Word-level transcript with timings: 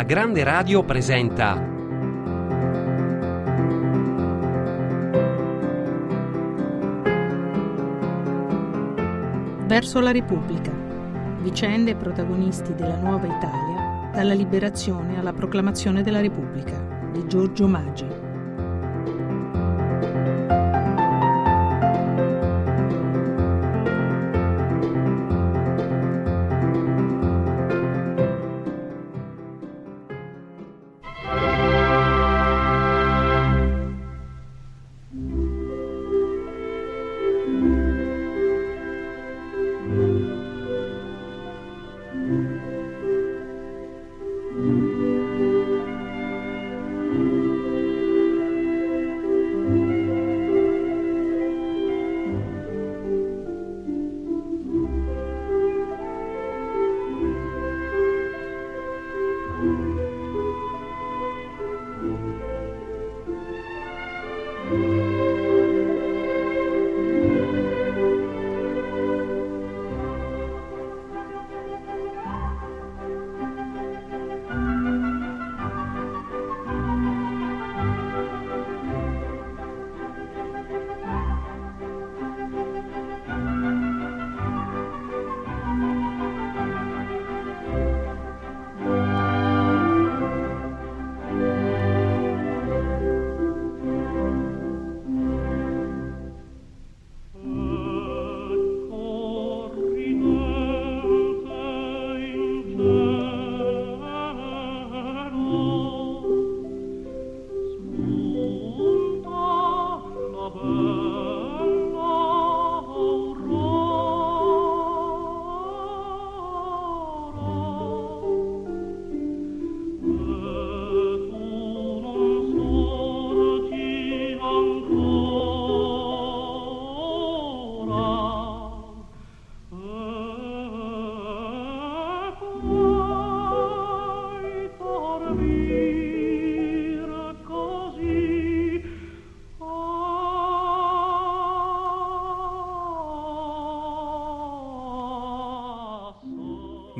La 0.00 0.06
Grande 0.06 0.42
Radio 0.44 0.82
presenta 0.82 1.56
Verso 9.66 10.00
la 10.00 10.10
Repubblica. 10.10 10.72
Vicende 11.42 11.90
e 11.90 11.96
protagonisti 11.96 12.74
della 12.74 12.96
nuova 12.96 13.26
Italia, 13.26 14.10
dalla 14.14 14.32
liberazione 14.32 15.18
alla 15.18 15.34
proclamazione 15.34 16.02
della 16.02 16.22
Repubblica, 16.22 16.80
di 17.12 17.26
Giorgio 17.26 17.68
Maggi. 17.68 18.29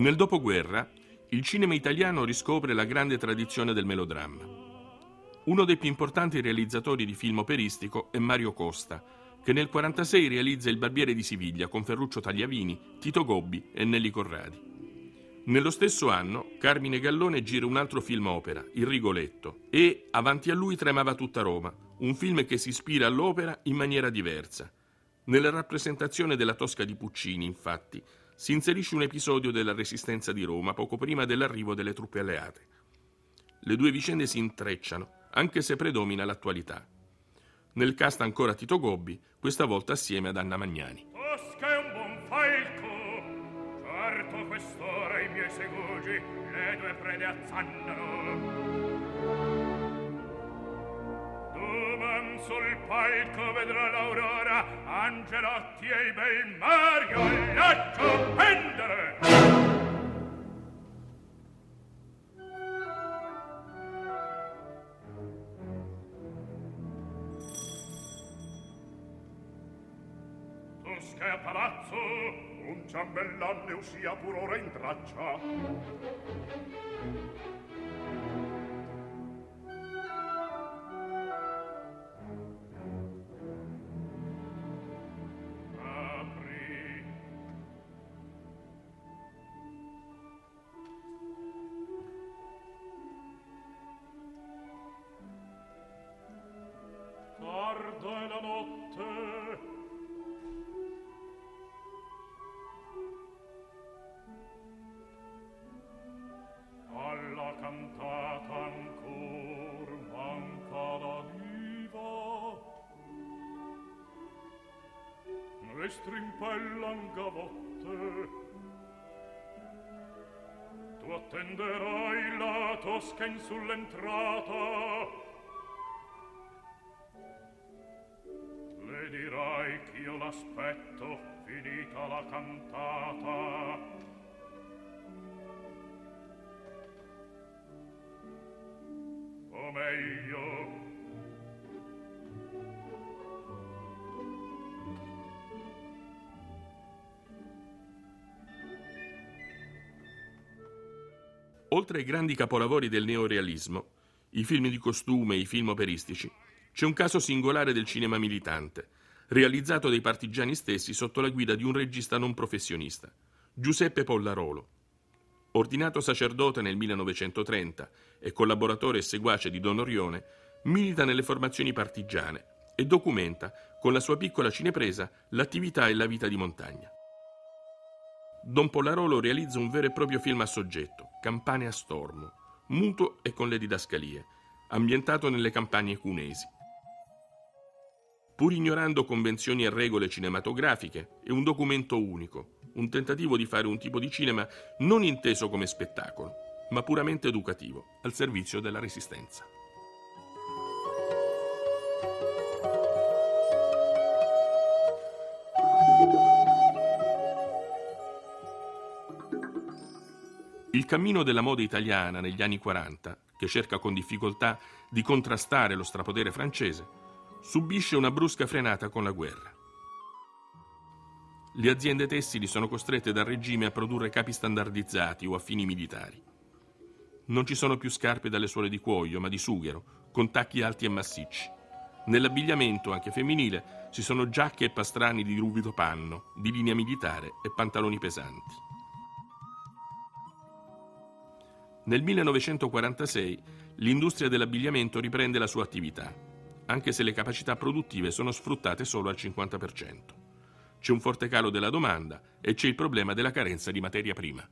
Nel 0.00 0.16
dopoguerra, 0.16 0.91
il 1.28 1.43
cinema 1.43 1.75
italiano 1.75 2.25
riscopre 2.25 2.72
la 2.72 2.84
grande 2.84 3.19
tradizione 3.19 3.75
del 3.75 3.84
melodramma. 3.84 4.47
Uno 5.44 5.65
dei 5.66 5.77
più 5.77 5.91
importanti 5.91 6.41
realizzatori 6.41 7.05
di 7.05 7.12
film 7.12 7.41
operistico 7.41 8.09
è 8.11 8.16
Mario 8.16 8.55
Costa, 8.55 9.05
che 9.44 9.53
nel 9.53 9.69
1946 9.71 10.28
realizza 10.28 10.71
Il 10.71 10.78
Barbiere 10.78 11.12
di 11.12 11.22
Siviglia 11.22 11.69
con 11.69 11.84
Ferruccio 11.84 12.21
Tagliavini, 12.21 12.97
Tito 12.99 13.27
Gobbi 13.27 13.62
e 13.75 13.84
Nelli 13.84 14.09
Corradi. 14.09 14.59
Nello 15.44 15.71
stesso 15.71 16.09
anno, 16.09 16.53
Carmine 16.59 16.99
Gallone 16.99 17.43
gira 17.43 17.67
un 17.67 17.77
altro 17.77 18.00
film 18.00 18.27
opera, 18.27 18.65
Il 18.72 18.87
Rigoletto, 18.87 19.65
e 19.69 20.06
Avanti 20.12 20.50
a 20.50 20.55
lui 20.55 20.77
tremava 20.77 21.15
tutta 21.15 21.43
Roma, 21.43 21.71
un 21.99 22.15
film 22.15 22.47
che 22.47 22.56
si 22.56 22.71
ispira 22.71 23.06
all'opera 23.06 23.61
in 23.65 23.77
maniera 23.77 24.09
diversa. 24.09 24.72
Nella 25.25 25.50
rappresentazione 25.50 26.37
della 26.37 26.55
Tosca 26.55 26.84
di 26.84 26.97
Puccini, 26.97 27.44
infatti, 27.44 28.03
si 28.40 28.52
inserisce 28.52 28.94
un 28.94 29.02
episodio 29.02 29.50
della 29.50 29.74
resistenza 29.74 30.32
di 30.32 30.44
Roma 30.44 30.72
poco 30.72 30.96
prima 30.96 31.26
dell'arrivo 31.26 31.74
delle 31.74 31.92
truppe 31.92 32.20
alleate. 32.20 32.66
Le 33.60 33.76
due 33.76 33.90
vicende 33.90 34.26
si 34.26 34.38
intrecciano, 34.38 35.26
anche 35.32 35.60
se 35.60 35.76
predomina 35.76 36.24
l'attualità. 36.24 36.88
Nel 37.74 37.94
cast 37.94 38.22
ancora 38.22 38.54
Tito 38.54 38.78
Gobbi, 38.78 39.20
questa 39.38 39.66
volta 39.66 39.92
assieme 39.92 40.30
ad 40.30 40.38
Anna 40.38 40.56
Magnani. 40.56 41.06
Tosca 41.12 41.68
è 41.68 41.76
un 41.76 41.92
buon 41.92 42.18
falco, 42.28 43.82
certo 43.84 44.46
quest'ora 44.46 45.20
i 45.20 45.28
miei 45.28 45.50
segugi 45.50 46.12
le 46.50 46.78
due 46.80 46.94
prede 46.94 47.24
azzannano. 47.26 48.59
Sul 52.90 52.96
palco 52.96 53.52
vedrà 53.52 53.88
l'aurora 53.90 54.66
Angelotti 54.84 55.86
e 55.86 56.06
il 56.08 56.12
bel 56.12 56.56
Mario 56.58 57.54
lascio 57.54 58.34
pendere. 58.34 59.18
Tosca 70.82 71.32
a 71.32 71.38
palazzo 71.38 71.94
un 71.94 72.82
ciambellano 72.88 73.76
uscia 73.76 74.16
pur 74.16 74.34
ora 74.34 74.56
in 74.56 74.72
traccia 74.72 75.38
strimpellan 115.90 117.00
gavotte. 117.14 118.28
Tu 121.00 121.12
attenderai 121.12 122.38
la 122.38 122.78
tosca 122.82 123.26
in 123.26 123.38
sull'entrata, 123.38 124.64
le 128.86 129.10
dirai 129.10 129.81
ch'io 129.86 130.16
l'aspetto 130.16 131.19
finita 131.44 132.06
la 132.06 132.25
cantata, 132.31 133.78
meglio 139.90 140.78
Oltre 151.72 151.98
ai 151.98 152.04
grandi 152.04 152.34
capolavori 152.34 152.88
del 152.88 153.04
neorealismo, 153.04 153.90
i 154.31 154.44
film 154.44 154.69
di 154.69 154.76
costume 154.76 155.37
e 155.37 155.38
i 155.38 155.46
film 155.46 155.69
operistici, 155.69 156.31
c'è 156.72 156.84
un 156.84 156.93
caso 156.93 157.20
singolare 157.20 157.72
del 157.72 157.84
cinema 157.84 158.19
militante, 158.19 158.88
realizzato 159.28 159.88
dai 159.88 160.00
partigiani 160.00 160.56
stessi 160.56 160.93
sotto 160.93 161.20
la 161.20 161.28
guida 161.28 161.54
di 161.54 161.62
un 161.62 161.72
regista 161.72 162.19
non 162.19 162.34
professionista, 162.34 163.10
Giuseppe 163.54 164.02
Pollarolo. 164.02 164.80
Ordinato 165.52 166.00
sacerdote 166.00 166.62
nel 166.62 166.76
1930 166.76 167.91
e 168.20 168.32
collaboratore 168.32 168.99
e 168.99 169.02
seguace 169.02 169.50
di 169.50 169.58
Don 169.58 169.81
Orione, 169.81 170.25
milita 170.64 171.05
nelle 171.05 171.23
formazioni 171.23 171.73
partigiane 171.73 172.44
e 172.76 172.85
documenta, 172.87 173.52
con 173.81 173.93
la 173.93 174.00
sua 174.00 174.17
piccola 174.17 174.50
cinepresa, 174.50 175.11
l'attività 175.31 175.88
e 175.88 175.94
la 175.94 176.06
vita 176.06 176.29
di 176.29 176.37
montagna. 176.37 176.88
Don 178.43 178.70
Pollarolo 178.70 179.20
realizza 179.20 179.58
un 179.58 179.70
vero 179.70 179.88
e 179.88 179.93
proprio 179.93 180.20
film 180.20 180.41
a 180.41 180.47
soggetto, 180.47 181.08
Campane 181.20 181.67
a 181.67 181.73
stormo, 181.73 182.32
muto 182.69 183.19
e 183.23 183.32
con 183.32 183.49
le 183.49 183.58
didascalie, 183.58 184.25
ambientato 184.69 185.29
nelle 185.29 185.50
campagne 185.50 185.96
cunesi. 185.96 186.46
Pur 188.37 188.53
ignorando 188.53 189.05
convenzioni 189.05 189.64
e 189.64 189.70
regole 189.70 190.08
cinematografiche, 190.08 191.20
è 191.25 191.31
un 191.31 191.43
documento 191.43 192.03
unico, 192.03 192.59
un 192.75 192.88
tentativo 192.88 193.37
di 193.37 193.46
fare 193.46 193.67
un 193.67 193.78
tipo 193.78 193.99
di 193.99 194.11
cinema 194.11 194.46
non 194.78 195.02
inteso 195.02 195.49
come 195.49 195.67
spettacolo, 195.67 196.34
ma 196.70 196.82
puramente 196.82 197.28
educativo, 197.28 197.99
al 198.02 198.12
servizio 198.12 198.61
della 198.61 198.78
resistenza. 198.78 199.44
Il 210.72 210.87
cammino 210.87 211.25
della 211.25 211.40
moda 211.40 211.62
italiana 211.62 212.20
negli 212.20 212.40
anni 212.43 212.58
40, 212.58 213.17
che 213.37 213.49
cerca 213.49 213.78
con 213.78 213.93
difficoltà 213.93 214.58
di 214.88 215.02
contrastare 215.02 215.75
lo 215.75 215.82
strapotere 215.82 216.31
francese, 216.31 216.87
subisce 217.43 217.96
una 217.96 218.11
brusca 218.11 218.46
frenata 218.46 218.88
con 218.88 219.02
la 219.02 219.11
guerra. 219.11 219.50
Le 221.55 221.69
aziende 221.69 222.06
tessili 222.06 222.47
sono 222.47 222.69
costrette 222.69 223.12
dal 223.12 223.25
regime 223.25 223.67
a 223.67 223.70
produrre 223.73 224.08
capi 224.08 224.32
standardizzati 224.32 225.26
o 225.26 225.35
a 225.35 225.41
fini 225.41 225.67
militari. 225.67 226.23
Non 227.26 227.44
ci 227.44 227.56
sono 227.56 227.76
più 227.76 227.91
scarpe 227.91 228.29
dalle 228.29 228.47
suole 228.47 228.69
di 228.69 228.79
cuoio, 228.79 229.19
ma 229.19 229.29
di 229.29 229.37
sughero, 229.37 230.08
con 230.12 230.31
tacchi 230.31 230.62
alti 230.62 230.85
e 230.85 230.88
massicci. 230.88 231.50
Nell'abbigliamento, 232.06 232.93
anche 232.93 233.11
femminile, 233.11 233.88
ci 233.91 234.00
sono 234.00 234.29
giacche 234.29 234.67
e 234.67 234.70
pastrani 234.70 235.25
di 235.25 235.37
ruvido 235.37 235.73
panno, 235.73 236.32
di 236.37 236.52
linea 236.52 236.75
militare 236.75 237.26
e 237.44 237.53
pantaloni 237.55 237.99
pesanti. 237.99 238.55
Nel 241.85 242.03
1946 242.03 243.43
l'industria 243.76 244.29
dell'abbigliamento 244.29 245.00
riprende 245.00 245.41
la 245.41 245.49
sua 245.49 245.64
attività, 245.64 246.14
anche 246.67 246.93
se 246.93 247.03
le 247.03 247.12
capacità 247.12 247.56
produttive 247.56 248.12
sono 248.12 248.31
sfruttate 248.31 248.85
solo 248.85 249.08
al 249.08 249.17
50%. 249.17 250.19
C'è 250.81 250.93
un 250.93 251.00
forte 251.00 251.29
calo 251.29 251.50
della 251.50 251.71
domanda 251.71 252.21
e 252.41 252.55
c'è 252.55 252.67
il 252.67 252.75
problema 252.75 253.12
della 253.12 253.31
carenza 253.31 253.71
di 253.71 253.81
materia 253.81 254.15
prima. 254.15 254.49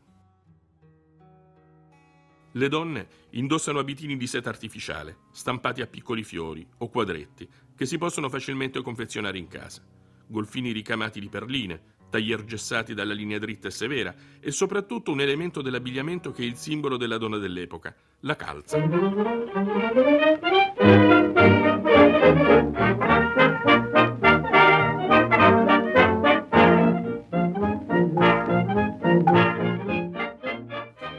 Le 2.52 2.68
donne 2.68 3.08
indossano 3.30 3.78
abitini 3.78 4.16
di 4.16 4.26
seta 4.26 4.48
artificiale, 4.48 5.18
stampati 5.32 5.80
a 5.80 5.86
piccoli 5.86 6.22
fiori 6.22 6.66
o 6.78 6.88
quadretti, 6.88 7.48
che 7.74 7.86
si 7.86 7.98
possono 7.98 8.28
facilmente 8.28 8.82
confezionare 8.82 9.38
in 9.38 9.48
casa. 9.48 9.82
Golfini 10.26 10.72
ricamati 10.72 11.20
di 11.20 11.28
perline, 11.28 11.96
taglier 12.10 12.44
gessati 12.44 12.94
dalla 12.94 13.14
linea 13.14 13.38
dritta 13.38 13.68
e 13.68 13.70
severa 13.70 14.14
e 14.40 14.50
soprattutto 14.50 15.12
un 15.12 15.20
elemento 15.20 15.62
dell'abbigliamento 15.62 16.32
che 16.32 16.42
è 16.42 16.46
il 16.46 16.56
simbolo 16.56 16.96
della 16.96 17.18
donna 17.18 17.38
dell'epoca, 17.38 17.94
la 18.20 18.36
calza. 18.36 18.78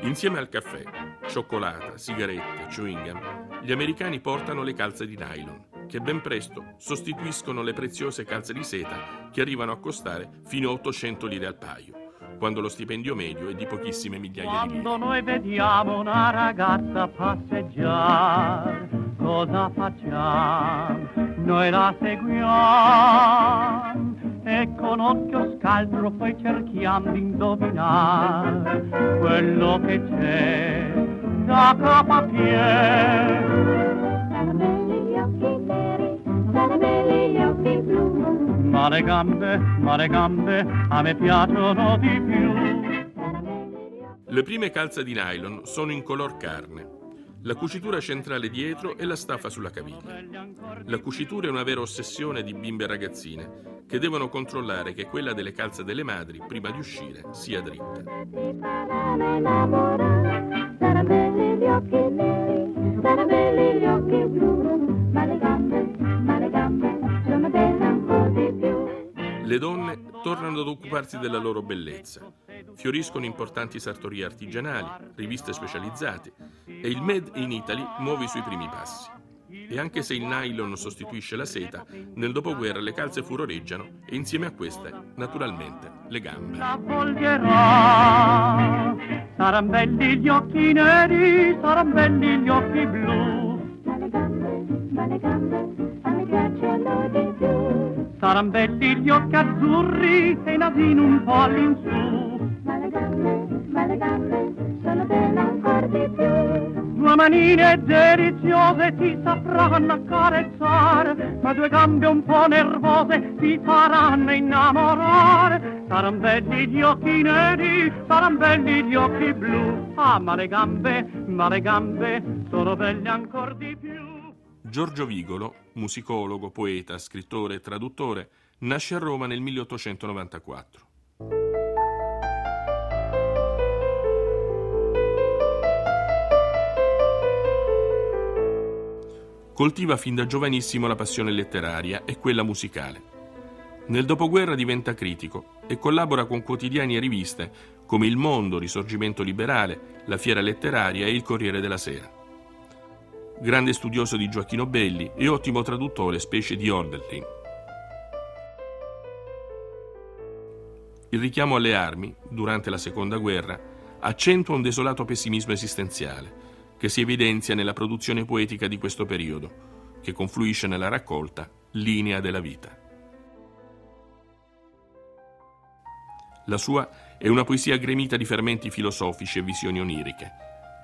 Insieme 0.01 0.39
al 0.39 0.47
caffè, 0.47 0.81
cioccolata, 1.27 1.97
sigarette, 1.97 2.67
chewing 2.69 3.11
gum, 3.11 3.61
gli 3.61 3.71
americani 3.71 4.19
portano 4.21 4.63
le 4.63 4.73
calze 4.73 5.05
di 5.05 5.17
nylon 5.17 5.65
che 5.87 5.99
ben 5.99 6.21
presto 6.21 6.75
sostituiscono 6.77 7.61
le 7.61 7.73
preziose 7.73 8.23
calze 8.23 8.53
di 8.53 8.63
seta 8.63 9.29
che 9.31 9.41
arrivano 9.41 9.71
a 9.71 9.79
costare 9.79 10.41
fino 10.45 10.69
a 10.69 10.73
800 10.73 11.25
lire 11.25 11.47
al 11.47 11.57
paio, 11.57 11.93
quando 12.37 12.61
lo 12.61 12.69
stipendio 12.69 13.15
medio 13.15 13.49
è 13.49 13.55
di 13.55 13.65
pochissime 13.65 14.19
migliaia 14.19 14.61
di 14.63 14.67
lire. 14.69 14.81
Quando 14.81 15.05
noi 15.05 15.21
vediamo 15.21 15.99
una 15.99 16.29
ragazza 16.29 17.07
passeggiare, 17.07 18.87
cosa 19.17 19.69
facciamo? 19.69 21.09
Noi 21.37 21.69
la 21.71 21.95
seguiamo 21.99 23.88
e 24.49 24.67
con 24.75 24.99
occhio 24.99 25.57
scaltro 25.59 26.09
poi 26.09 26.35
cerchiamo 26.41 27.11
di 27.11 27.19
indovinare 27.19 28.87
quello 29.19 29.79
che 29.85 30.03
c'è 30.05 30.91
da 31.45 31.75
capo 31.79 32.11
a 32.11 32.23
piedi 32.23 33.77
ma 38.71 38.87
le 38.89 39.03
gambe, 39.03 39.57
ma 39.57 39.95
le 39.97 40.07
gambe 40.07 40.65
a 40.89 41.01
me 41.01 41.15
piacciono 41.15 41.97
di 41.97 42.21
più. 42.21 42.53
Le 44.25 44.43
prime 44.43 44.71
calze 44.71 45.03
di 45.03 45.13
nylon 45.13 45.65
sono 45.65 45.91
in 45.91 46.01
color 46.01 46.37
carne. 46.37 46.97
La 47.43 47.55
cucitura 47.55 47.99
centrale 47.99 48.49
dietro 48.49 48.97
e 48.97 49.05
la 49.05 49.15
staffa 49.15 49.49
sulla 49.49 49.69
caviglia. 49.69 50.23
La 50.85 50.99
cucitura 50.99 51.47
è 51.47 51.49
una 51.49 51.63
vera 51.63 51.81
ossessione 51.81 52.41
di 52.41 52.53
bimbe 52.53 52.85
e 52.85 52.87
ragazzine 52.87 53.77
che 53.89 53.97
devono 53.97 54.29
controllare 54.29 54.93
che 54.93 55.07
quella 55.07 55.33
delle 55.33 55.51
calze 55.51 55.83
delle 55.83 56.03
madri, 56.03 56.39
prima 56.47 56.69
di 56.69 56.77
uscire, 56.77 57.23
sia 57.31 57.59
dritta. 57.59 58.03
Le 69.43 69.57
donne 69.57 70.03
tornano 70.21 70.59
ad 70.61 70.67
occuparsi 70.67 71.17
della 71.17 71.39
loro 71.39 71.63
bellezza. 71.63 72.31
Fioriscono 72.75 73.25
importanti 73.25 73.79
sartorie 73.79 74.23
artigianali, 74.23 75.11
riviste 75.15 75.51
specializzate 75.51 76.31
e 76.65 76.87
il 76.87 77.01
Made 77.01 77.31
in 77.39 77.51
Italy 77.51 77.83
muove 77.97 78.25
i 78.25 78.27
suoi 78.27 78.43
primi 78.43 78.69
passi. 78.69 79.18
E 79.71 79.77
anche 79.77 80.01
se 80.01 80.15
il 80.15 80.25
nylon 80.25 80.75
sostituisce 80.75 81.35
la 81.35 81.45
seta, 81.45 81.85
nel 82.15 82.31
dopoguerra 82.31 82.79
le 82.79 82.91
calze 82.91 83.21
furoreggiano 83.21 83.99
e 84.07 84.15
insieme 84.15 84.47
a 84.47 84.51
queste, 84.51 84.91
naturalmente, 85.15 85.91
le 86.07 86.19
gambe. 86.19 86.57
Saranno 89.37 89.69
belli 89.69 90.17
gli 90.17 90.27
occhi 90.27 90.73
neri, 90.73 91.55
saranno 91.61 91.93
belli 91.93 92.39
gli 92.39 92.49
occhi 92.49 92.87
blu. 92.87 93.61
Ma 93.83 93.97
le 93.97 94.09
gambe, 94.09 94.65
ma 94.89 95.05
le 95.05 95.19
gambe, 95.19 95.67
a 96.01 96.09
me 96.09 96.25
piacciono 96.25 97.09
di 97.09 97.33
più. 97.37 98.17
Saranno 98.19 98.49
belli 98.49 98.95
gli 98.97 99.09
occhi 99.11 99.35
azzurri 99.35 100.39
e 100.45 100.53
i 100.53 100.57
nasino 100.57 101.03
un 101.03 101.23
po' 101.23 101.41
all'insù. 101.41 102.49
Ma 102.63 102.77
le 102.77 102.89
gambe, 102.89 103.47
ma 103.67 103.85
le 103.85 103.97
gambe, 103.97 104.53
sono 104.81 105.05
belle 105.05 105.39
ancora 105.39 105.85
di 105.85 106.09
più. 106.09 106.78
Due 107.09 107.17
manine 107.17 107.83
deliziose 107.85 108.95
ti 108.95 109.17
sapranno 109.23 109.93
accarezzare, 109.93 111.39
ma 111.41 111.53
due 111.55 111.67
gambe 111.67 112.05
un 112.05 112.23
po' 112.23 112.45
nervose 112.45 113.33
ti 113.39 113.59
faranno 113.63 114.31
innamorare. 114.31 115.85
Saranno 115.87 116.19
belli 116.19 116.67
gli 116.67 116.83
occhi 116.83 117.23
neri, 117.23 117.91
saranno 118.07 118.37
belli 118.37 118.83
gli 118.83 118.93
occhi 118.93 119.33
blu. 119.33 119.91
Ah, 119.95 120.19
ma 120.19 120.35
le 120.35 120.47
gambe, 120.47 121.01
ma 121.25 121.49
le 121.49 121.61
gambe 121.61 122.45
sono 122.51 122.75
belle 122.75 123.09
ancora 123.09 123.55
di 123.55 123.75
più. 123.75 124.35
Giorgio 124.61 125.07
Vigolo, 125.07 125.55
musicologo, 125.73 126.51
poeta, 126.51 126.99
scrittore 126.99 127.55
e 127.55 127.59
traduttore, 127.59 128.29
nasce 128.59 128.93
a 128.93 128.99
Roma 128.99 129.25
nel 129.25 129.41
1894. 129.41 130.88
Coltiva 139.59 139.97
fin 139.97 140.15
da 140.15 140.25
giovanissimo 140.25 140.87
la 140.87 140.95
passione 140.95 141.33
letteraria 141.33 142.05
e 142.05 142.17
quella 142.17 142.43
musicale. 142.43 143.01
Nel 143.87 144.05
dopoguerra 144.05 144.55
diventa 144.55 144.93
critico 144.93 145.59
e 145.67 145.77
collabora 145.77 146.23
con 146.23 146.43
quotidiani 146.43 146.95
e 146.95 146.99
riviste 147.01 147.51
come 147.85 148.07
Il 148.07 148.15
Mondo, 148.15 148.57
Risorgimento 148.57 149.21
Liberale, 149.21 149.99
La 150.05 150.15
Fiera 150.15 150.39
Letteraria 150.39 151.05
e 151.05 151.11
Il 151.11 151.23
Corriere 151.23 151.59
della 151.59 151.75
Sera. 151.75 152.09
Grande 153.41 153.73
studioso 153.73 154.15
di 154.15 154.29
Gioacchino 154.29 154.65
Belli 154.65 155.11
e 155.13 155.27
ottimo 155.27 155.61
traduttore 155.61 156.19
specie 156.19 156.55
di 156.55 156.69
Ordelin. 156.69 157.25
Il 161.09 161.19
richiamo 161.19 161.57
alle 161.57 161.75
armi, 161.75 162.15
durante 162.29 162.69
la 162.69 162.77
Seconda 162.77 163.17
Guerra, 163.17 163.59
accentua 163.99 164.55
un 164.55 164.61
desolato 164.61 165.03
pessimismo 165.03 165.51
esistenziale 165.51 166.47
che 166.79 166.87
si 166.87 167.01
evidenzia 167.01 167.55
nella 167.55 167.73
produzione 167.73 168.23
poetica 168.23 168.67
di 168.67 168.77
questo 168.77 169.05
periodo, 169.05 169.99
che 170.01 170.13
confluisce 170.13 170.65
nella 170.65 170.87
raccolta 170.87 171.51
Linea 171.71 172.21
della 172.21 172.39
vita. 172.39 172.75
La 176.45 176.57
sua 176.57 177.17
è 177.17 177.27
una 177.27 177.43
poesia 177.43 177.75
gremita 177.75 178.15
di 178.15 178.23
fermenti 178.23 178.71
filosofici 178.71 179.39
e 179.39 179.43
visioni 179.43 179.81
oniriche, 179.81 180.31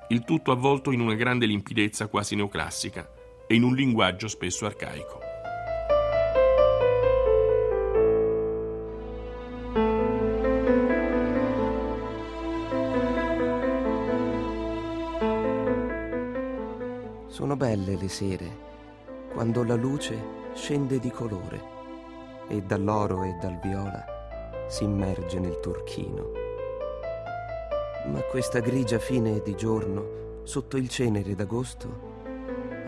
il 0.09 0.25
tutto 0.25 0.51
avvolto 0.51 0.91
in 0.91 0.99
una 0.99 1.15
grande 1.15 1.45
limpidezza 1.45 2.07
quasi 2.07 2.35
neoclassica 2.35 3.09
e 3.47 3.55
in 3.55 3.63
un 3.63 3.73
linguaggio 3.73 4.27
spesso 4.27 4.65
arcaico. 4.65 5.24
Belle 17.95 18.01
le 18.01 18.09
sere, 18.09 18.57
quando 19.33 19.63
la 19.63 19.75
luce 19.75 20.17
scende 20.53 20.99
di 20.99 21.09
colore 21.09 21.73
e 22.47 22.61
dall'oro 22.61 23.23
e 23.23 23.35
dal 23.39 23.57
viola 23.61 24.03
si 24.67 24.83
immerge 24.83 25.39
nel 25.39 25.59
turchino. 25.59 26.31
Ma 28.07 28.21
questa 28.21 28.59
grigia 28.59 28.99
fine 28.99 29.41
di 29.41 29.55
giorno, 29.55 30.41
sotto 30.43 30.77
il 30.77 30.89
cenere 30.89 31.35
d'agosto, 31.35 32.13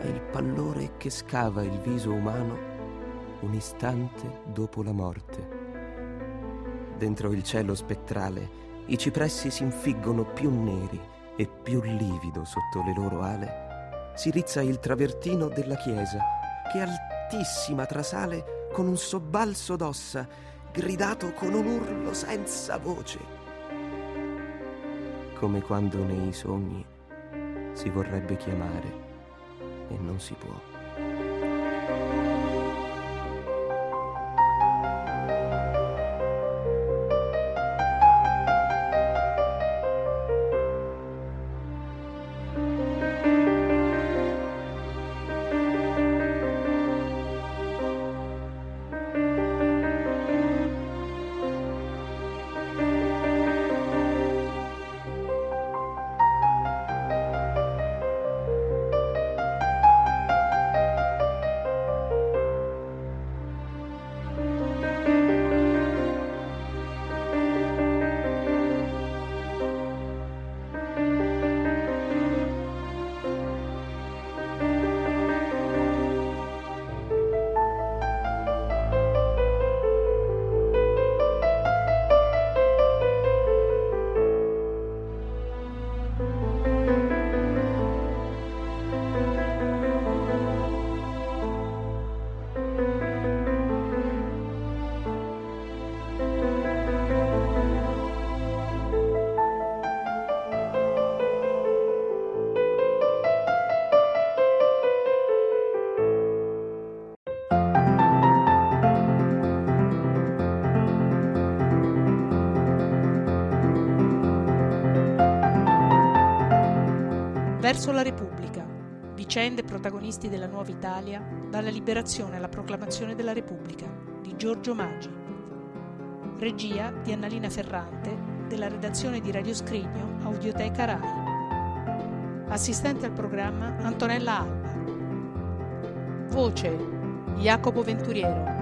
ha 0.02 0.06
il 0.06 0.22
pallore 0.22 0.92
che 0.98 1.10
scava 1.10 1.64
il 1.64 1.80
viso 1.80 2.12
umano 2.12 2.76
un 3.40 3.54
istante 3.54 4.42
dopo 4.46 4.84
la 4.84 4.92
morte. 4.92 5.56
Dentro 6.98 7.32
il 7.32 7.44
cielo 7.44 7.76
spettrale 7.76 8.66
i 8.88 8.98
cipressi 8.98 9.52
si 9.52 9.64
infiggono 9.64 10.26
più 10.26 10.50
neri 10.50 11.00
e 11.36 11.48
più 11.48 11.82
livido 11.82 12.44
sotto 12.46 12.84
le 12.84 12.94
loro 12.96 13.22
ale 13.22 13.67
si 14.18 14.32
rizza 14.32 14.62
il 14.62 14.80
travertino 14.80 15.48
della 15.48 15.76
chiesa, 15.76 16.18
che 16.72 16.82
altissima 16.82 17.86
trasale 17.86 18.68
con 18.74 18.88
un 18.88 18.98
sobbalzo 18.98 19.76
d'ossa, 19.76 20.28
gridato 20.72 21.34
con 21.34 21.54
un 21.54 21.68
urlo 21.68 22.14
senza 22.16 22.78
voce. 22.78 23.20
Come 25.36 25.62
quando 25.62 26.04
nei 26.04 26.34
sogni 26.34 26.84
si 27.74 27.90
vorrebbe 27.90 28.38
chiamare 28.38 28.92
e 29.90 29.98
non 30.00 30.20
si 30.20 30.34
può. 30.34 30.77
Verso 117.68 117.92
la 117.92 118.02
Repubblica. 118.02 118.66
Vicende 119.14 119.62
protagonisti 119.62 120.30
della 120.30 120.48
nuova 120.48 120.72
Italia, 120.72 121.22
dalla 121.50 121.70
liberazione 121.70 122.38
alla 122.38 122.48
proclamazione 122.48 123.14
della 123.14 123.34
Repubblica, 123.34 123.86
di 124.22 124.38
Giorgio 124.38 124.74
Maggi. 124.74 125.10
Regia 126.40 126.94
di 127.04 127.12
Annalina 127.12 127.50
Ferrante, 127.50 128.18
della 128.48 128.70
redazione 128.70 129.20
di 129.20 129.34
Radio 129.34 129.54
Scrigno, 129.54 130.18
Audioteca 130.24 130.86
Rai. 130.86 132.46
Assistente 132.48 133.06
al 133.06 133.12
programma 133.12 133.76
Antonella 133.80 134.40
Alba. 134.40 134.74
Voce 136.30 136.74
Jacopo 137.36 137.84
Venturiero. 137.84 138.57